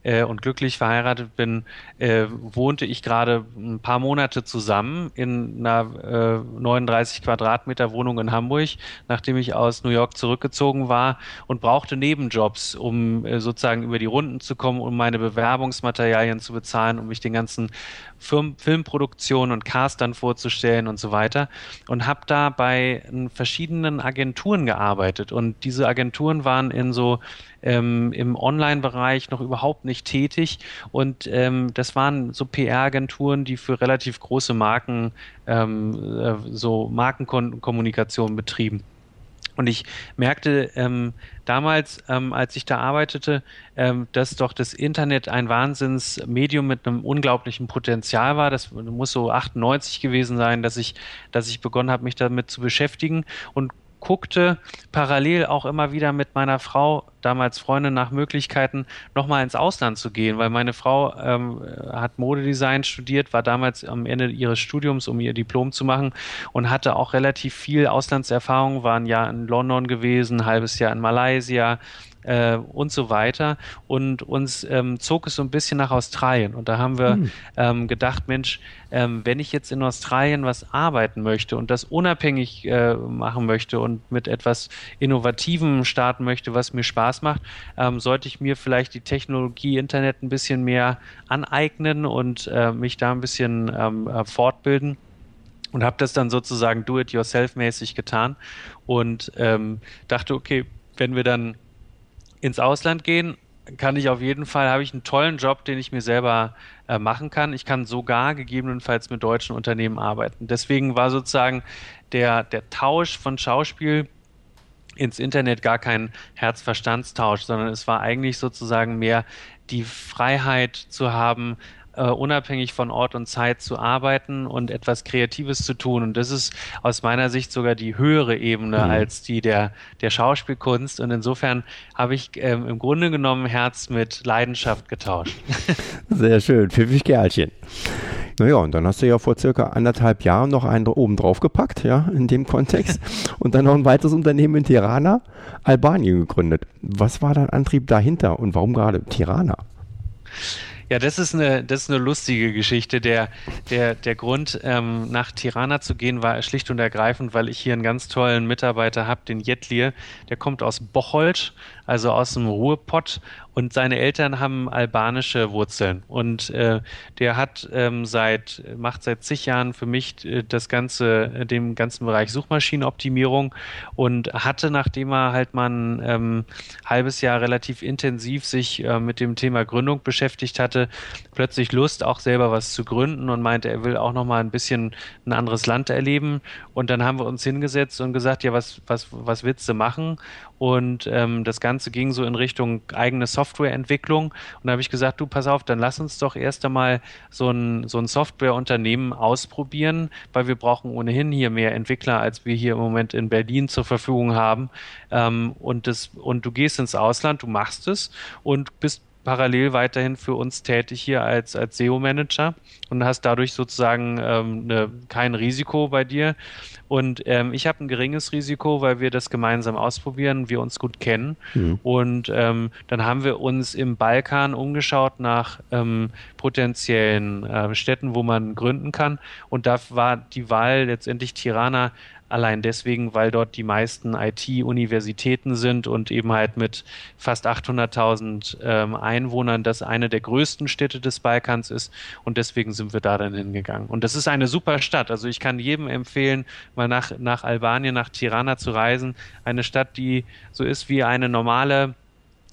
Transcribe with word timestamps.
äh, 0.07 0.23
und 0.23 0.41
glücklich 0.41 0.77
verheiratet 0.77 1.35
bin, 1.35 1.65
äh, 1.99 2.27
wohnte 2.29 2.85
ich 2.85 3.03
gerade 3.03 3.45
ein 3.57 3.79
paar 3.79 3.99
Monate 3.99 4.45
zusammen 4.45 5.11
in 5.15 5.59
einer 5.59 6.43
äh, 6.45 6.59
39 6.59 7.21
Quadratmeter 7.21 7.91
Wohnung 7.91 8.17
in 8.19 8.31
Hamburg, 8.31 8.69
nachdem 9.09 9.35
ich 9.35 9.53
aus 9.53 9.83
New 9.83 9.89
York 9.89 10.15
zurückgezogen 10.15 10.87
war 10.87 11.19
und 11.47 11.59
brauchte 11.59 11.97
Nebenjobs, 11.97 12.73
um 12.73 13.25
äh, 13.25 13.41
sozusagen 13.41 13.83
über 13.83 13.99
die 13.99 14.05
Runden 14.05 14.39
zu 14.39 14.55
kommen, 14.55 14.79
um 14.79 14.95
meine 14.95 15.19
Bewerbungsmaterialien 15.19 16.39
zu 16.39 16.53
bezahlen, 16.53 16.99
um 16.99 17.07
mich 17.07 17.19
den 17.19 17.33
ganzen 17.33 17.69
Film, 18.17 18.55
Filmproduktionen 18.57 19.51
und 19.51 19.65
Castern 19.65 20.13
vorzustellen 20.13 20.87
und 20.87 20.99
so 20.99 21.11
weiter. 21.11 21.49
Und 21.87 22.05
habe 22.07 22.21
da 22.27 22.49
bei 22.49 23.03
verschiedenen 23.33 23.99
Agenturen 23.99 24.65
gearbeitet. 24.65 25.31
Und 25.31 25.63
diese 25.63 25.87
Agenturen 25.87 26.45
waren 26.45 26.71
in 26.71 26.93
so 26.93 27.19
ähm, 27.61 28.13
im 28.13 28.35
Online-Bereich 28.35 29.29
noch 29.29 29.41
überhaupt 29.41 29.85
nicht 29.85 30.05
tätig. 30.05 30.59
Und 30.91 31.27
ähm, 31.31 31.73
das 31.73 31.95
waren 31.95 32.33
so 32.33 32.45
PR-Agenturen, 32.45 33.45
die 33.45 33.57
für 33.57 33.81
relativ 33.81 34.19
große 34.19 34.53
Marken 34.53 35.11
ähm, 35.45 35.93
äh, 36.19 36.35
so 36.51 36.89
Markenkommunikation 36.89 38.35
betrieben. 38.35 38.83
Und 39.57 39.67
ich 39.67 39.83
merkte 40.15 40.71
ähm, 40.75 41.13
damals, 41.45 42.03
ähm, 42.07 42.31
als 42.31 42.55
ich 42.55 42.63
da 42.63 42.77
arbeitete, 42.77 43.43
ähm, 43.75 44.07
dass 44.13 44.35
doch 44.35 44.53
das 44.53 44.73
Internet 44.73 45.27
ein 45.27 45.49
Wahnsinnsmedium 45.49 46.65
mit 46.65 46.87
einem 46.87 47.03
unglaublichen 47.03 47.67
Potenzial 47.67 48.37
war. 48.37 48.49
Das 48.49 48.71
muss 48.71 49.11
so 49.11 49.31
98 49.31 49.99
gewesen 49.99 50.37
sein, 50.37 50.63
dass 50.63 50.77
ich, 50.77 50.95
dass 51.31 51.49
ich 51.49 51.59
begonnen 51.59 51.91
habe, 51.91 52.03
mich 52.03 52.15
damit 52.15 52.49
zu 52.49 52.61
beschäftigen 52.61 53.25
und 53.53 53.73
guckte 53.99 54.57
parallel 54.91 55.45
auch 55.45 55.65
immer 55.65 55.91
wieder 55.91 56.13
mit 56.13 56.35
meiner 56.35 56.59
Frau 56.59 57.05
damals 57.21 57.59
Freunde 57.59 57.91
nach 57.91 58.11
Möglichkeiten, 58.11 58.85
nochmal 59.15 59.43
ins 59.43 59.55
Ausland 59.55 59.97
zu 59.97 60.11
gehen, 60.11 60.37
weil 60.37 60.49
meine 60.49 60.73
Frau 60.73 61.13
ähm, 61.17 61.61
hat 61.91 62.19
Modedesign 62.19 62.83
studiert, 62.83 63.33
war 63.33 63.43
damals 63.43 63.83
am 63.83 64.05
Ende 64.05 64.27
ihres 64.27 64.59
Studiums, 64.59 65.07
um 65.07 65.19
ihr 65.19 65.33
Diplom 65.33 65.71
zu 65.71 65.83
machen 65.83 66.13
und 66.53 66.69
hatte 66.69 66.95
auch 66.95 67.13
relativ 67.13 67.53
viel 67.53 67.87
Auslandserfahrung, 67.87 68.83
war 68.83 68.97
ein 68.97 69.05
Jahr 69.05 69.29
in 69.29 69.47
London 69.47 69.87
gewesen, 69.87 70.41
ein 70.41 70.45
halbes 70.45 70.79
Jahr 70.79 70.91
in 70.91 70.99
Malaysia, 70.99 71.79
äh, 72.27 72.57
und 72.57 72.91
so 72.91 73.09
weiter. 73.09 73.57
Und 73.87 74.21
uns 74.21 74.63
ähm, 74.69 74.99
zog 74.99 75.27
es 75.27 75.35
so 75.35 75.41
ein 75.41 75.49
bisschen 75.49 75.77
nach 75.77 75.91
Australien. 75.91 76.53
Und 76.53 76.69
da 76.69 76.77
haben 76.77 76.97
wir 76.97 77.13
hm. 77.13 77.31
ähm, 77.55 77.87
gedacht, 77.87 78.27
Mensch, 78.27 78.59
ähm, 78.91 79.21
wenn 79.25 79.39
ich 79.39 79.51
jetzt 79.51 79.71
in 79.71 79.81
Australien 79.81 80.43
was 80.43 80.73
arbeiten 80.73 81.21
möchte 81.21 81.57
und 81.57 81.71
das 81.71 81.83
unabhängig 81.83 82.65
äh, 82.65 82.95
machen 82.95 83.45
möchte 83.45 83.79
und 83.79 84.11
mit 84.11 84.27
etwas 84.27 84.69
Innovativem 84.99 85.85
starten 85.85 86.23
möchte, 86.23 86.53
was 86.53 86.73
mir 86.73 86.83
Spaß 86.83 87.21
macht, 87.21 87.41
ähm, 87.77 87.99
sollte 87.99 88.27
ich 88.27 88.39
mir 88.39 88.55
vielleicht 88.55 88.93
die 88.93 89.01
Technologie 89.01 89.77
Internet 89.77 90.21
ein 90.21 90.29
bisschen 90.29 90.63
mehr 90.63 90.99
aneignen 91.27 92.05
und 92.05 92.47
äh, 92.47 92.71
mich 92.71 92.97
da 92.97 93.11
ein 93.11 93.21
bisschen 93.21 93.71
ähm, 93.77 94.07
äh, 94.07 94.25
fortbilden 94.25 94.97
und 95.71 95.83
habe 95.83 95.95
das 95.99 96.13
dann 96.13 96.29
sozusagen 96.29 96.85
do-it-yourself-mäßig 96.85 97.95
getan 97.95 98.35
und 98.85 99.31
ähm, 99.37 99.79
dachte, 100.07 100.33
okay, 100.33 100.65
wenn 100.97 101.15
wir 101.15 101.23
dann 101.23 101.57
ins 102.41 102.59
Ausland 102.59 103.03
gehen, 103.03 103.37
kann 103.75 103.97
ich 103.97 104.07
auf 104.07 104.21
jeden 104.21 104.45
Fall, 104.45 104.69
habe 104.69 104.83
ich 104.83 104.93
einen 104.93 105.03
tollen 105.03 105.37
Job, 105.37 105.65
den 105.65 105.77
ich 105.77 105.91
mir 105.91 106.01
selber 106.01 106.55
äh, 106.87 106.99
machen 106.99 107.29
kann. 107.29 107.51
Ich 107.51 107.65
kann 107.65 107.85
sogar 107.85 108.33
gegebenenfalls 108.33 109.09
mit 109.09 109.23
deutschen 109.23 109.55
Unternehmen 109.55 109.99
arbeiten. 109.99 110.47
Deswegen 110.47 110.95
war 110.95 111.09
sozusagen 111.09 111.63
der, 112.13 112.43
der 112.43 112.69
Tausch 112.69 113.17
von 113.17 113.37
Schauspiel 113.37 114.07
ins 114.95 115.19
Internet 115.19 115.61
gar 115.61 115.79
kein 115.79 116.11
Herzverstandstausch, 116.35 117.41
sondern 117.41 117.67
es 117.67 117.87
war 117.87 117.99
eigentlich 117.99 118.37
sozusagen 118.37 118.97
mehr 118.97 119.25
die 119.69 119.83
Freiheit 119.83 120.75
zu 120.75 121.11
haben, 121.11 121.57
äh, 121.97 122.09
unabhängig 122.09 122.73
von 122.73 122.91
Ort 122.91 123.15
und 123.15 123.27
Zeit 123.27 123.61
zu 123.61 123.77
arbeiten 123.77 124.47
und 124.47 124.71
etwas 124.71 125.03
Kreatives 125.03 125.63
zu 125.65 125.73
tun. 125.73 126.03
Und 126.03 126.15
das 126.15 126.31
ist 126.31 126.53
aus 126.83 127.03
meiner 127.03 127.29
Sicht 127.29 127.51
sogar 127.51 127.75
die 127.75 127.97
höhere 127.97 128.37
Ebene 128.37 128.77
mhm. 128.77 128.91
als 128.91 129.21
die 129.23 129.41
der, 129.41 129.71
der 130.01 130.09
Schauspielkunst. 130.09 130.99
Und 130.99 131.11
insofern 131.11 131.63
habe 131.95 132.15
ich 132.15 132.31
ähm, 132.35 132.67
im 132.67 132.79
Grunde 132.79 133.11
genommen 133.11 133.45
Herz 133.45 133.89
mit 133.89 134.25
Leidenschaft 134.25 134.87
getauscht. 134.89 135.35
Sehr 136.09 136.39
schön, 136.39 136.69
pfiffig 136.69 137.03
Kerlchen. 137.03 137.51
Naja, 138.39 138.57
und 138.57 138.71
dann 138.75 138.85
hast 138.85 139.01
du 139.01 139.07
ja 139.07 139.17
vor 139.17 139.35
circa 139.37 139.63
anderthalb 139.69 140.23
Jahren 140.23 140.51
noch 140.51 140.63
einen 140.63 140.85
oben 140.87 141.15
drauf 141.15 141.39
gepackt, 141.39 141.83
ja, 141.83 142.07
in 142.13 142.27
dem 142.27 142.45
Kontext. 142.45 142.99
und 143.39 143.55
dann 143.55 143.65
noch 143.65 143.73
ein 143.73 143.85
weiteres 143.85 144.13
Unternehmen 144.13 144.57
in 144.57 144.63
Tirana, 144.63 145.21
Albanien 145.63 146.19
gegründet. 146.19 146.67
Was 146.83 147.23
war 147.23 147.33
dein 147.33 147.49
Antrieb 147.49 147.87
dahinter 147.87 148.39
und 148.39 148.53
warum 148.53 148.73
gerade 148.73 149.03
Tirana? 149.05 149.57
Ja, 150.89 150.99
das 150.99 151.19
ist 151.19 151.35
eine, 151.35 151.65
das 151.65 151.83
ist 151.83 151.89
eine 151.89 151.99
lustige 151.99 152.53
Geschichte. 152.53 153.01
Der, 153.01 153.27
der, 153.69 153.93
der 153.93 154.15
Grund, 154.15 154.57
ähm, 154.63 155.11
nach 155.11 155.33
Tirana 155.33 155.81
zu 155.81 155.95
gehen, 155.95 156.23
war 156.23 156.41
schlicht 156.41 156.71
und 156.71 156.79
ergreifend, 156.79 157.33
weil 157.33 157.49
ich 157.49 157.59
hier 157.59 157.73
einen 157.73 157.83
ganz 157.83 158.07
tollen 158.07 158.47
Mitarbeiter 158.47 159.05
habe, 159.05 159.19
den 159.27 159.41
Jetlir. 159.41 159.93
Der 160.29 160.37
kommt 160.37 160.63
aus 160.63 160.79
Bocholt, 160.79 161.53
also 161.85 162.11
aus 162.11 162.35
dem 162.35 162.47
Ruhrpott 162.47 163.19
und 163.57 163.73
seine 163.73 163.97
Eltern 163.97 164.39
haben 164.39 164.69
albanische 164.69 165.49
Wurzeln. 165.49 166.03
Und 166.07 166.51
äh, 166.51 166.79
der 167.17 167.37
hat 167.37 167.67
ähm, 167.73 168.05
seit, 168.05 168.61
macht 168.77 169.01
seit 169.01 169.23
zig 169.23 169.47
Jahren 169.47 169.73
für 169.73 169.87
mich 169.87 170.23
äh, 170.25 170.43
das 170.43 170.69
ganze, 170.69 171.31
äh, 171.33 171.45
den 171.47 171.73
ganzen 171.73 172.05
Bereich 172.05 172.31
Suchmaschinenoptimierung 172.31 173.55
und 173.95 174.31
hatte, 174.31 174.69
nachdem 174.69 175.11
er 175.11 175.31
halt 175.31 175.55
mal 175.55 175.71
ein 175.71 176.03
ähm, 176.05 176.45
halbes 176.85 177.21
Jahr 177.21 177.41
relativ 177.41 177.81
intensiv 177.81 178.45
sich 178.45 178.83
äh, 178.83 178.99
mit 178.99 179.19
dem 179.19 179.35
Thema 179.35 179.65
Gründung 179.65 180.03
beschäftigt 180.03 180.59
hatte, 180.59 180.87
plötzlich 181.33 181.71
Lust, 181.71 182.03
auch 182.03 182.19
selber 182.19 182.51
was 182.51 182.73
zu 182.73 182.85
gründen 182.85 183.27
und 183.31 183.41
meinte, 183.41 183.69
er 183.69 183.83
will 183.83 183.97
auch 183.97 184.13
noch 184.13 184.25
mal 184.25 184.39
ein 184.39 184.51
bisschen 184.51 184.95
ein 185.25 185.33
anderes 185.33 185.65
Land 185.65 185.89
erleben. 185.89 186.41
Und 186.75 186.91
dann 186.91 187.01
haben 187.01 187.17
wir 187.17 187.25
uns 187.25 187.43
hingesetzt 187.43 188.01
und 188.01 188.13
gesagt, 188.13 188.43
ja, 188.43 188.53
was, 188.53 188.83
was, 188.85 189.07
was 189.09 189.43
willst 189.43 189.67
du 189.67 189.73
machen? 189.73 190.19
Und 190.59 191.07
ähm, 191.11 191.43
das 191.43 191.59
Ganze 191.59 191.91
ging 191.91 192.11
so 192.11 192.23
in 192.23 192.35
Richtung 192.35 192.81
eigene 192.93 193.27
Softwareentwicklung. 193.27 194.25
Und 194.25 194.63
da 194.63 194.71
habe 194.71 194.81
ich 194.81 194.89
gesagt, 194.89 195.21
du, 195.21 195.27
pass 195.27 195.47
auf, 195.47 195.63
dann 195.63 195.79
lass 195.79 195.99
uns 195.99 196.17
doch 196.17 196.35
erst 196.35 196.65
einmal 196.65 197.01
so 197.29 197.49
ein, 197.51 197.87
so 197.87 197.99
ein 197.99 198.07
Softwareunternehmen 198.07 199.13
ausprobieren, 199.13 200.09
weil 200.33 200.47
wir 200.47 200.55
brauchen 200.55 200.91
ohnehin 200.91 201.31
hier 201.31 201.49
mehr 201.49 201.73
Entwickler, 201.73 202.19
als 202.19 202.45
wir 202.45 202.55
hier 202.55 202.73
im 202.73 202.79
Moment 202.79 203.13
in 203.13 203.29
Berlin 203.29 203.67
zur 203.67 203.85
Verfügung 203.85 204.35
haben. 204.35 204.69
Ähm, 205.11 205.53
und, 205.59 205.87
das, 205.87 206.11
und 206.15 206.45
du 206.45 206.51
gehst 206.51 206.79
ins 206.79 206.95
Ausland, 206.95 207.43
du 207.43 207.47
machst 207.47 207.87
es 207.87 208.11
und 208.43 208.79
bist 208.79 209.03
parallel 209.27 209.73
weiterhin 209.73 210.15
für 210.15 210.35
uns 210.35 210.63
tätig 210.63 211.01
hier 211.01 211.21
als, 211.21 211.57
als 211.57 211.75
SEO-Manager 211.75 212.55
und 212.89 213.03
hast 213.03 213.25
dadurch 213.25 213.51
sozusagen 213.51 214.17
ähm, 214.23 214.67
ne, 214.67 214.89
kein 215.09 215.35
Risiko 215.35 215.89
bei 215.89 216.05
dir. 216.05 216.37
Und 216.87 217.23
ähm, 217.25 217.53
ich 217.53 217.67
habe 217.67 217.83
ein 217.83 217.89
geringes 217.89 218.31
Risiko, 218.31 218.79
weil 218.79 219.01
wir 219.01 219.11
das 219.11 219.29
gemeinsam 219.29 219.75
ausprobieren, 219.75 220.49
wir 220.49 220.61
uns 220.61 220.79
gut 220.79 221.01
kennen. 221.01 221.35
Mhm. 221.55 221.77
Und 221.83 222.31
ähm, 222.33 222.71
dann 222.87 223.03
haben 223.03 223.25
wir 223.25 223.41
uns 223.41 223.75
im 223.75 223.97
Balkan 223.97 224.53
umgeschaut 224.53 225.19
nach 225.19 225.59
ähm, 225.71 226.11
potenziellen 226.37 227.43
äh, 227.43 227.75
Städten, 227.75 228.15
wo 228.15 228.23
man 228.23 228.55
gründen 228.55 228.93
kann. 228.93 229.19
Und 229.49 229.65
da 229.65 229.77
war 229.89 230.15
die 230.15 230.49
Wahl 230.49 230.85
letztendlich 230.85 231.33
Tirana 231.33 231.91
Allein 232.29 232.61
deswegen, 232.61 233.13
weil 233.13 233.31
dort 233.31 233.55
die 233.55 233.63
meisten 233.63 234.13
IT-Universitäten 234.13 235.55
sind 235.55 235.87
und 235.87 236.11
eben 236.11 236.31
halt 236.31 236.57
mit 236.57 236.83
fast 237.17 237.47
800.000 237.47 238.57
ähm, 238.61 238.95
Einwohnern 238.95 239.63
das 239.63 239.81
eine 239.81 240.09
der 240.09 240.19
größten 240.19 240.67
Städte 240.67 240.99
des 240.99 241.19
Balkans 241.19 241.71
ist. 241.71 241.93
Und 242.25 242.37
deswegen 242.37 242.73
sind 242.73 242.91
wir 242.91 242.99
da 242.99 243.17
dann 243.17 243.33
hingegangen. 243.33 243.87
Und 243.87 244.03
das 244.03 244.15
ist 244.15 244.27
eine 244.27 244.47
super 244.47 244.81
Stadt. 244.81 245.09
Also 245.09 245.27
ich 245.27 245.39
kann 245.39 245.59
jedem 245.59 245.87
empfehlen, 245.87 246.45
mal 246.75 246.87
nach, 246.87 247.11
nach 247.17 247.43
Albanien, 247.43 247.95
nach 247.95 248.09
Tirana 248.09 248.57
zu 248.57 248.71
reisen. 248.71 249.15
Eine 249.45 249.63
Stadt, 249.63 249.95
die 249.95 250.25
so 250.51 250.65
ist 250.65 250.89
wie 250.89 251.03
eine 251.03 251.29
normale 251.29 251.95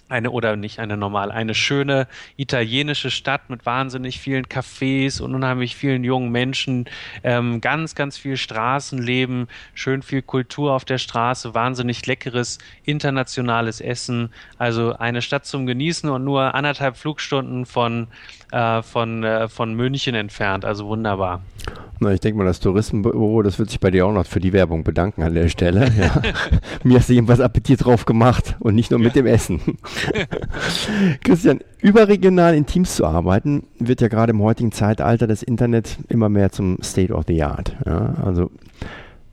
eine 0.08 0.30
oder 0.30 0.56
nicht 0.56 0.78
eine 0.78 0.96
normal, 0.96 1.30
eine 1.30 1.54
schöne 1.54 2.06
italienische 2.36 3.10
Stadt 3.10 3.48
mit 3.48 3.66
wahnsinnig 3.66 4.20
vielen 4.20 4.46
Cafés 4.46 5.20
und 5.20 5.34
unheimlich 5.34 5.76
vielen 5.76 6.04
jungen 6.04 6.30
Menschen, 6.30 6.86
ähm, 7.22 7.60
ganz, 7.60 7.94
ganz 7.94 8.18
viel 8.18 8.36
Straßenleben, 8.36 9.48
schön 9.74 10.02
viel 10.02 10.22
Kultur 10.22 10.72
auf 10.72 10.84
der 10.84 10.98
Straße, 10.98 11.54
wahnsinnig 11.54 12.04
leckeres 12.06 12.58
internationales 12.84 13.80
Essen, 13.80 14.30
also 14.58 14.94
eine 14.94 15.22
Stadt 15.22 15.46
zum 15.46 15.66
Genießen 15.66 16.08
und 16.10 16.24
nur 16.24 16.54
anderthalb 16.54 16.96
Flugstunden 16.96 17.66
von 17.66 18.08
äh, 18.54 18.82
von, 18.82 19.24
äh, 19.24 19.48
von 19.48 19.74
München 19.74 20.14
entfernt. 20.14 20.64
Also 20.64 20.86
wunderbar. 20.86 21.42
Na, 21.98 22.12
ich 22.12 22.20
denke 22.20 22.38
mal, 22.38 22.44
das 22.44 22.60
Tourismusbüro, 22.60 23.42
das 23.42 23.58
wird 23.58 23.70
sich 23.70 23.80
bei 23.80 23.90
dir 23.90 24.06
auch 24.06 24.12
noch 24.12 24.26
für 24.26 24.38
die 24.38 24.52
Werbung 24.52 24.84
bedanken 24.84 25.24
an 25.24 25.34
der 25.34 25.48
Stelle. 25.48 25.90
Ja. 25.98 26.22
Mir 26.84 26.98
hast 26.98 27.08
du 27.08 27.14
jedenfalls 27.14 27.40
Appetit 27.40 27.84
drauf 27.84 28.04
gemacht 28.04 28.54
und 28.60 28.76
nicht 28.76 28.92
nur 28.92 29.00
mit 29.00 29.16
dem 29.16 29.26
Essen. 29.26 29.60
Christian, 31.24 31.60
überregional 31.80 32.54
in 32.54 32.66
Teams 32.66 32.96
zu 32.96 33.06
arbeiten, 33.06 33.66
wird 33.78 34.00
ja 34.00 34.08
gerade 34.08 34.30
im 34.30 34.42
heutigen 34.42 34.72
Zeitalter 34.72 35.26
des 35.26 35.42
Internet 35.42 35.98
immer 36.08 36.28
mehr 36.28 36.50
zum 36.50 36.78
State 36.82 37.12
of 37.12 37.24
the 37.26 37.42
Art. 37.42 37.76
Ja, 37.86 38.14
also 38.24 38.50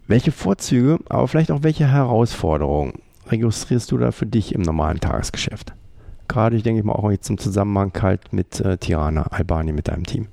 welche 0.07 0.31
Vorzüge, 0.31 0.99
aber 1.09 1.27
vielleicht 1.27 1.51
auch 1.51 1.63
welche 1.63 1.87
Herausforderungen 1.87 2.93
registrierst 3.27 3.91
du 3.91 3.97
da 3.97 4.11
für 4.11 4.25
dich 4.25 4.53
im 4.53 4.61
normalen 4.61 4.99
Tagesgeschäft? 4.99 5.73
gerade, 6.31 6.55
ich 6.55 6.63
denke 6.63 6.83
mal, 6.83 6.93
auch 6.93 7.11
jetzt 7.11 7.29
im 7.29 7.37
Zusammenhang 7.37 7.91
halt 8.01 8.33
mit 8.33 8.59
äh, 8.61 8.77
Tirana, 8.77 9.23
Albanien, 9.23 9.75
mit 9.75 9.87
deinem 9.87 10.05
Team? 10.05 10.27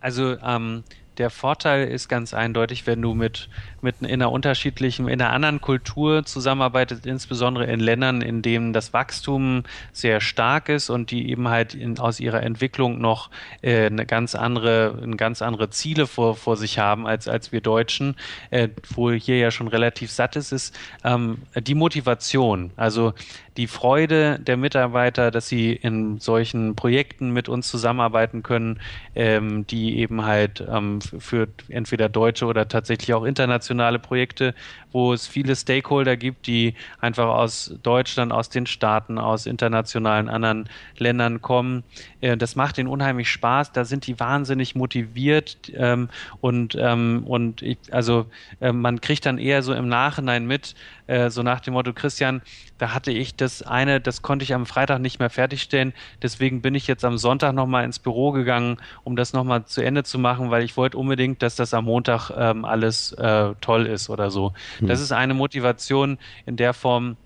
Also 0.00 0.36
ähm, 0.38 0.84
der 1.20 1.28
Vorteil 1.28 1.86
ist 1.86 2.08
ganz 2.08 2.32
eindeutig, 2.32 2.86
wenn 2.86 3.02
du 3.02 3.12
mit, 3.12 3.50
mit 3.82 3.96
in 4.00 4.06
einer 4.06 4.32
unterschiedlichen, 4.32 5.06
in 5.06 5.20
einer 5.20 5.32
anderen 5.32 5.60
Kultur 5.60 6.24
zusammenarbeitest, 6.24 7.04
insbesondere 7.04 7.66
in 7.66 7.78
Ländern, 7.78 8.22
in 8.22 8.40
denen 8.40 8.72
das 8.72 8.94
Wachstum 8.94 9.64
sehr 9.92 10.22
stark 10.22 10.70
ist 10.70 10.88
und 10.88 11.10
die 11.10 11.30
eben 11.30 11.48
halt 11.48 11.74
in, 11.74 11.98
aus 11.98 12.20
ihrer 12.20 12.42
Entwicklung 12.42 13.02
noch 13.02 13.28
äh, 13.60 13.86
eine 13.86 14.06
ganz 14.06 14.34
andere, 14.34 14.98
eine 15.02 15.16
ganz 15.16 15.42
andere 15.42 15.68
Ziele 15.68 16.06
vor, 16.06 16.36
vor 16.36 16.56
sich 16.56 16.78
haben 16.78 17.06
als, 17.06 17.28
als 17.28 17.52
wir 17.52 17.60
Deutschen, 17.60 18.16
äh, 18.50 18.68
wo 18.94 19.10
hier 19.10 19.36
ja 19.36 19.50
schon 19.50 19.68
relativ 19.68 20.10
satt 20.10 20.36
ist, 20.36 20.52
ist 20.52 20.78
ähm, 21.04 21.42
die 21.54 21.74
Motivation. 21.74 22.70
Also 22.76 23.12
die 23.60 23.66
Freude 23.66 24.38
der 24.40 24.56
Mitarbeiter, 24.56 25.30
dass 25.30 25.46
sie 25.46 25.74
in 25.74 26.18
solchen 26.18 26.76
Projekten 26.76 27.30
mit 27.30 27.46
uns 27.50 27.68
zusammenarbeiten 27.68 28.42
können, 28.42 28.80
ähm, 29.14 29.66
die 29.66 29.98
eben 29.98 30.24
halt 30.24 30.64
ähm, 30.66 31.02
für 31.02 31.46
entweder 31.68 32.08
deutsche 32.08 32.46
oder 32.46 32.68
tatsächlich 32.68 33.12
auch 33.12 33.24
internationale 33.24 33.98
Projekte, 33.98 34.54
wo 34.92 35.12
es 35.12 35.26
viele 35.26 35.54
Stakeholder 35.54 36.16
gibt, 36.16 36.46
die 36.46 36.72
einfach 37.00 37.26
aus 37.26 37.74
Deutschland, 37.82 38.32
aus 38.32 38.48
den 38.48 38.64
Staaten, 38.64 39.18
aus 39.18 39.44
internationalen 39.44 40.30
anderen 40.30 40.66
Ländern 40.96 41.42
kommen. 41.42 41.84
Äh, 42.22 42.38
das 42.38 42.56
macht 42.56 42.78
ihnen 42.78 42.88
unheimlich 42.88 43.28
Spaß. 43.30 43.72
Da 43.72 43.84
sind 43.84 44.06
die 44.06 44.18
wahnsinnig 44.18 44.74
motiviert 44.74 45.70
ähm, 45.74 46.08
und 46.40 46.78
ähm, 46.80 47.24
und 47.26 47.60
ich, 47.60 47.76
also 47.90 48.24
äh, 48.60 48.72
man 48.72 49.02
kriegt 49.02 49.26
dann 49.26 49.36
eher 49.36 49.62
so 49.62 49.74
im 49.74 49.88
Nachhinein 49.88 50.46
mit, 50.46 50.74
äh, 51.10 51.28
so 51.28 51.42
nach 51.42 51.60
dem 51.60 51.74
Motto, 51.74 51.92
Christian, 51.92 52.40
da 52.78 52.94
hatte 52.94 53.10
ich 53.10 53.34
das 53.34 53.62
eine, 53.62 54.00
das 54.00 54.22
konnte 54.22 54.44
ich 54.44 54.54
am 54.54 54.64
Freitag 54.64 55.00
nicht 55.00 55.18
mehr 55.18 55.28
fertigstellen, 55.28 55.92
deswegen 56.22 56.62
bin 56.62 56.76
ich 56.76 56.86
jetzt 56.86 57.04
am 57.04 57.18
Sonntag 57.18 57.52
nochmal 57.52 57.84
ins 57.84 57.98
Büro 57.98 58.30
gegangen, 58.30 58.76
um 59.02 59.16
das 59.16 59.32
nochmal 59.32 59.64
zu 59.64 59.82
Ende 59.82 60.04
zu 60.04 60.18
machen, 60.18 60.50
weil 60.50 60.62
ich 60.62 60.76
wollte 60.76 60.96
unbedingt, 60.96 61.42
dass 61.42 61.56
das 61.56 61.74
am 61.74 61.86
Montag 61.86 62.30
ähm, 62.36 62.64
alles 62.64 63.12
äh, 63.12 63.54
toll 63.60 63.86
ist 63.86 64.08
oder 64.08 64.30
so. 64.30 64.52
Mhm. 64.80 64.86
Das 64.86 65.00
ist 65.00 65.10
eine 65.10 65.34
Motivation 65.34 66.18
in 66.46 66.56
der 66.56 66.74
Form, 66.74 67.16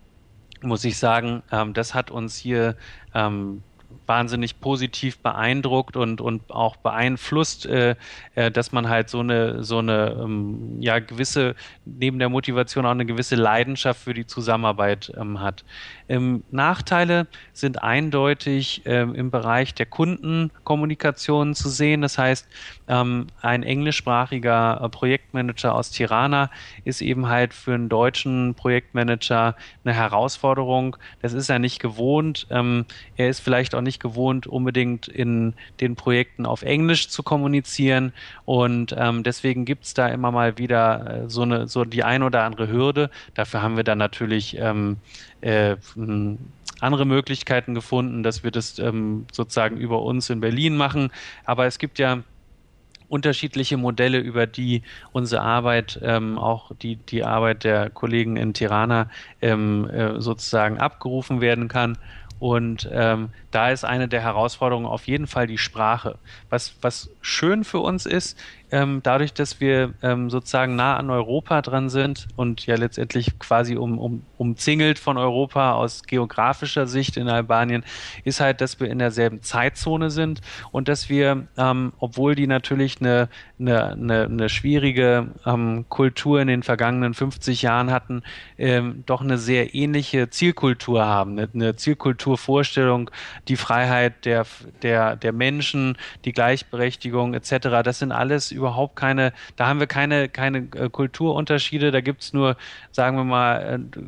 muss 0.62 0.84
ich 0.84 0.96
sagen, 0.96 1.42
ähm, 1.52 1.74
das 1.74 1.92
hat 1.92 2.10
uns 2.10 2.36
hier 2.36 2.76
ähm, 3.14 3.62
wahnsinnig 4.06 4.60
positiv 4.60 5.18
beeindruckt 5.18 5.96
und, 5.96 6.20
und 6.20 6.50
auch 6.50 6.76
beeinflusst, 6.76 7.66
äh, 7.66 7.96
äh, 8.34 8.50
dass 8.50 8.72
man 8.72 8.88
halt 8.88 9.08
so 9.08 9.20
eine, 9.20 9.62
so 9.62 9.78
eine 9.78 10.16
ähm, 10.22 10.80
ja, 10.80 10.98
gewisse, 10.98 11.54
neben 11.84 12.18
der 12.18 12.28
Motivation 12.28 12.86
auch 12.86 12.90
eine 12.90 13.06
gewisse 13.06 13.36
Leidenschaft 13.36 14.02
für 14.02 14.14
die 14.14 14.26
Zusammenarbeit 14.26 15.12
ähm, 15.16 15.40
hat. 15.40 15.64
Ähm, 16.08 16.42
Nachteile 16.50 17.26
sind 17.52 17.82
eindeutig 17.82 18.82
ähm, 18.84 19.14
im 19.14 19.30
Bereich 19.30 19.74
der 19.74 19.86
Kundenkommunikation 19.86 21.54
zu 21.54 21.68
sehen. 21.68 22.02
Das 22.02 22.18
heißt, 22.18 22.46
ähm, 22.88 23.28
ein 23.40 23.62
englischsprachiger 23.62 24.80
äh, 24.82 24.88
Projektmanager 24.88 25.74
aus 25.74 25.90
Tirana 25.90 26.50
ist 26.84 27.00
eben 27.00 27.28
halt 27.28 27.54
für 27.54 27.74
einen 27.74 27.88
deutschen 27.88 28.54
Projektmanager 28.54 29.56
eine 29.84 29.94
Herausforderung. 29.94 30.96
Das 31.22 31.32
ist 31.32 31.48
er 31.48 31.58
nicht 31.58 31.80
gewohnt. 31.80 32.46
Ähm, 32.50 32.84
er 33.16 33.28
ist 33.28 33.40
vielleicht 33.40 33.74
auch 33.74 33.80
nicht 33.80 34.00
gewohnt, 34.00 34.46
unbedingt 34.46 35.08
in 35.08 35.54
den 35.80 35.96
Projekten 35.96 36.44
auf 36.44 36.62
Englisch 36.62 37.08
zu 37.08 37.22
kommunizieren. 37.22 38.12
Und 38.44 38.94
ähm, 38.98 39.22
deswegen 39.22 39.64
gibt 39.64 39.84
es 39.84 39.94
da 39.94 40.08
immer 40.08 40.30
mal 40.30 40.58
wieder 40.58 41.24
äh, 41.24 41.30
so 41.30 41.42
eine, 41.42 41.66
so 41.66 41.84
die 41.84 42.04
ein 42.04 42.22
oder 42.22 42.42
andere 42.42 42.68
Hürde. 42.68 43.10
Dafür 43.34 43.62
haben 43.62 43.76
wir 43.76 43.84
dann 43.84 43.98
natürlich 43.98 44.56
ähm, 44.58 44.98
äh, 45.44 45.76
andere 46.80 47.04
Möglichkeiten 47.04 47.74
gefunden, 47.74 48.22
dass 48.22 48.42
wir 48.42 48.50
das 48.50 48.78
ähm, 48.78 49.26
sozusagen 49.32 49.76
über 49.76 50.02
uns 50.02 50.30
in 50.30 50.40
Berlin 50.40 50.76
machen. 50.76 51.10
Aber 51.44 51.66
es 51.66 51.78
gibt 51.78 51.98
ja 51.98 52.22
unterschiedliche 53.08 53.76
Modelle, 53.76 54.18
über 54.18 54.46
die 54.46 54.82
unsere 55.12 55.42
Arbeit, 55.42 56.00
ähm, 56.02 56.38
auch 56.38 56.72
die, 56.82 56.96
die 56.96 57.24
Arbeit 57.24 57.64
der 57.64 57.90
Kollegen 57.90 58.36
in 58.36 58.54
Tirana 58.54 59.10
ähm, 59.42 59.88
äh, 59.90 60.20
sozusagen 60.20 60.78
abgerufen 60.78 61.40
werden 61.40 61.68
kann. 61.68 61.98
Und 62.40 62.88
ähm, 62.92 63.30
da 63.50 63.70
ist 63.70 63.84
eine 63.84 64.08
der 64.08 64.20
Herausforderungen 64.20 64.86
auf 64.86 65.06
jeden 65.06 65.26
Fall 65.26 65.46
die 65.46 65.58
Sprache. 65.58 66.18
Was, 66.50 66.74
was 66.80 67.10
schön 67.20 67.64
für 67.64 67.78
uns 67.78 68.06
ist, 68.06 68.38
ähm, 68.74 69.02
dadurch, 69.04 69.32
dass 69.32 69.60
wir 69.60 69.94
ähm, 70.02 70.30
sozusagen 70.30 70.74
nah 70.74 70.96
an 70.96 71.08
Europa 71.08 71.62
dran 71.62 71.88
sind 71.90 72.26
und 72.34 72.66
ja 72.66 72.74
letztendlich 72.74 73.38
quasi 73.38 73.76
um, 73.76 73.98
um, 73.98 74.22
umzingelt 74.36 74.98
von 74.98 75.16
Europa 75.16 75.74
aus 75.74 76.02
geografischer 76.02 76.88
Sicht 76.88 77.16
in 77.16 77.28
Albanien, 77.28 77.84
ist 78.24 78.40
halt, 78.40 78.60
dass 78.60 78.80
wir 78.80 78.90
in 78.90 78.98
derselben 78.98 79.42
Zeitzone 79.42 80.10
sind 80.10 80.40
und 80.72 80.88
dass 80.88 81.08
wir, 81.08 81.46
ähm, 81.56 81.92
obwohl 82.00 82.34
die 82.34 82.48
natürlich 82.48 83.00
eine, 83.00 83.28
eine, 83.60 83.92
eine, 83.92 84.24
eine 84.24 84.48
schwierige 84.48 85.28
ähm, 85.46 85.84
Kultur 85.88 86.40
in 86.40 86.48
den 86.48 86.64
vergangenen 86.64 87.14
50 87.14 87.62
Jahren 87.62 87.92
hatten, 87.92 88.24
ähm, 88.58 89.04
doch 89.06 89.20
eine 89.20 89.38
sehr 89.38 89.76
ähnliche 89.76 90.30
Zielkultur 90.30 91.04
haben, 91.04 91.38
eine, 91.38 91.48
eine 91.54 91.76
Zielkulturvorstellung, 91.76 93.08
die 93.46 93.56
Freiheit 93.56 94.24
der, 94.24 94.46
der, 94.82 95.14
der 95.14 95.32
Menschen, 95.32 95.96
die 96.24 96.32
Gleichberechtigung 96.32 97.34
etc. 97.34 97.84
Das 97.84 98.00
sind 98.00 98.10
alles 98.10 98.50
über 98.50 98.63
überhaupt 98.64 98.96
keine, 98.96 99.32
da 99.56 99.66
haben 99.66 99.78
wir 99.78 99.86
keine, 99.86 100.28
keine 100.28 100.58
äh, 100.74 100.88
Kulturunterschiede, 100.88 101.90
da 101.90 102.00
gibt 102.00 102.22
es 102.22 102.32
nur, 102.32 102.56
sagen 102.92 103.16
wir 103.16 103.24
mal, 103.24 103.80
äh, 103.94 104.00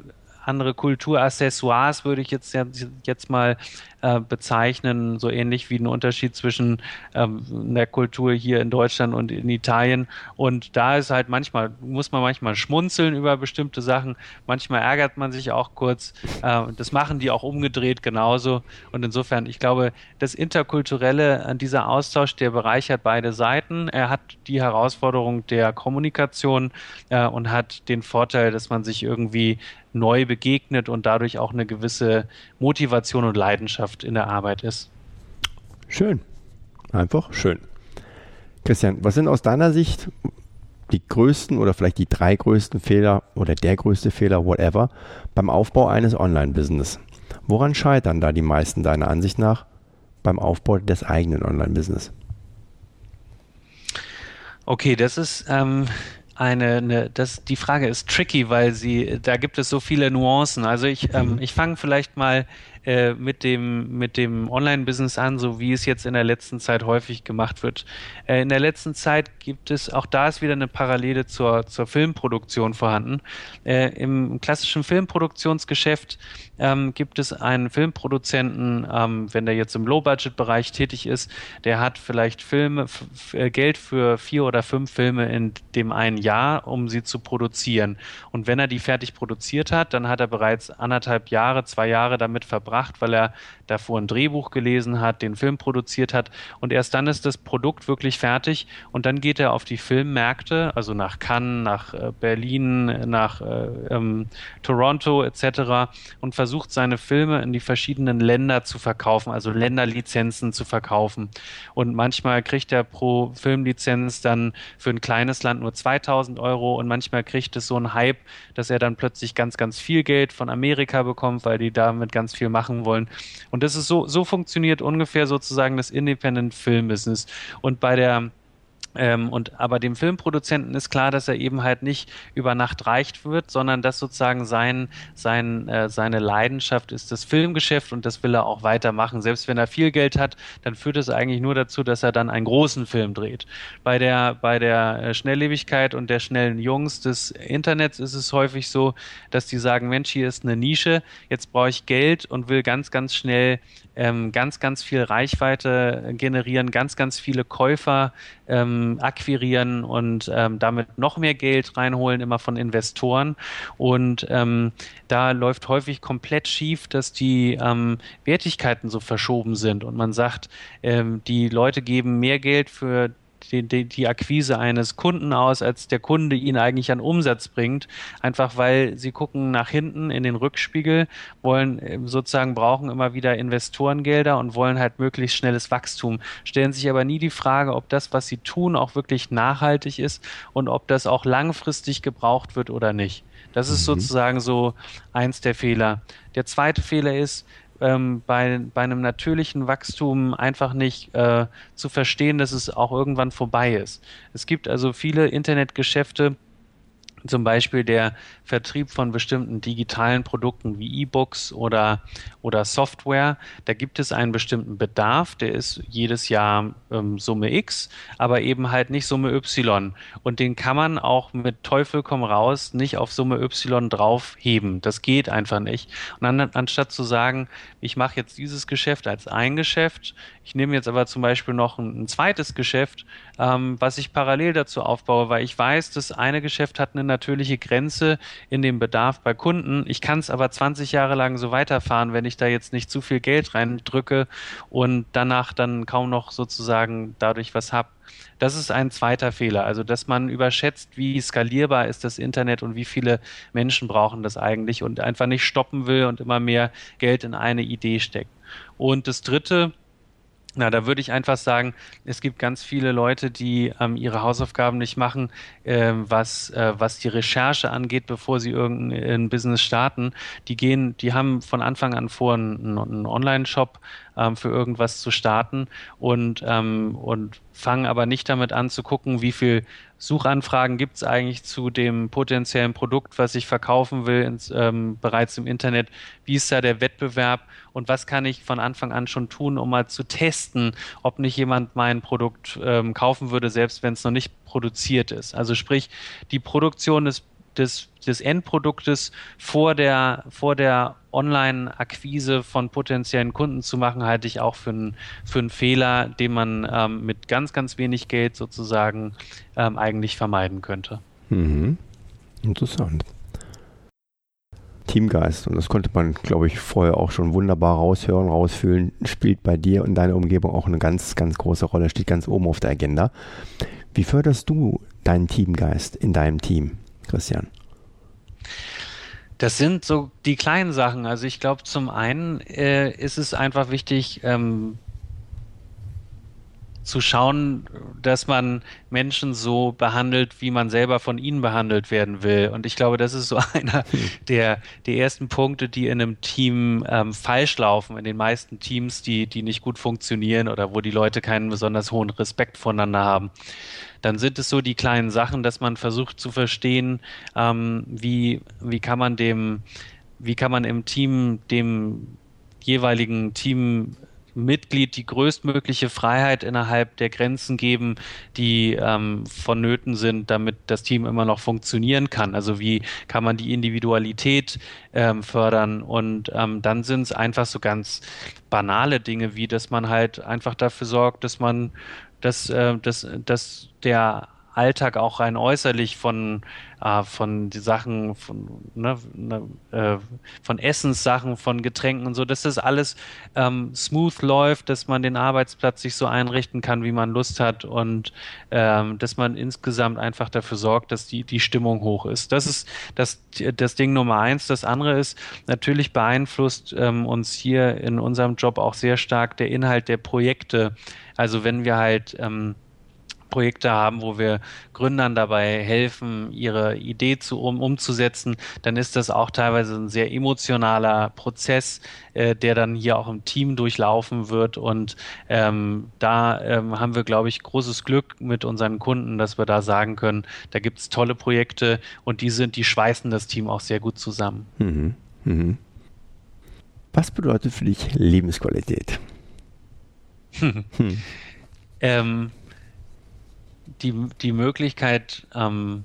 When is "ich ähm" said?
60.86-61.34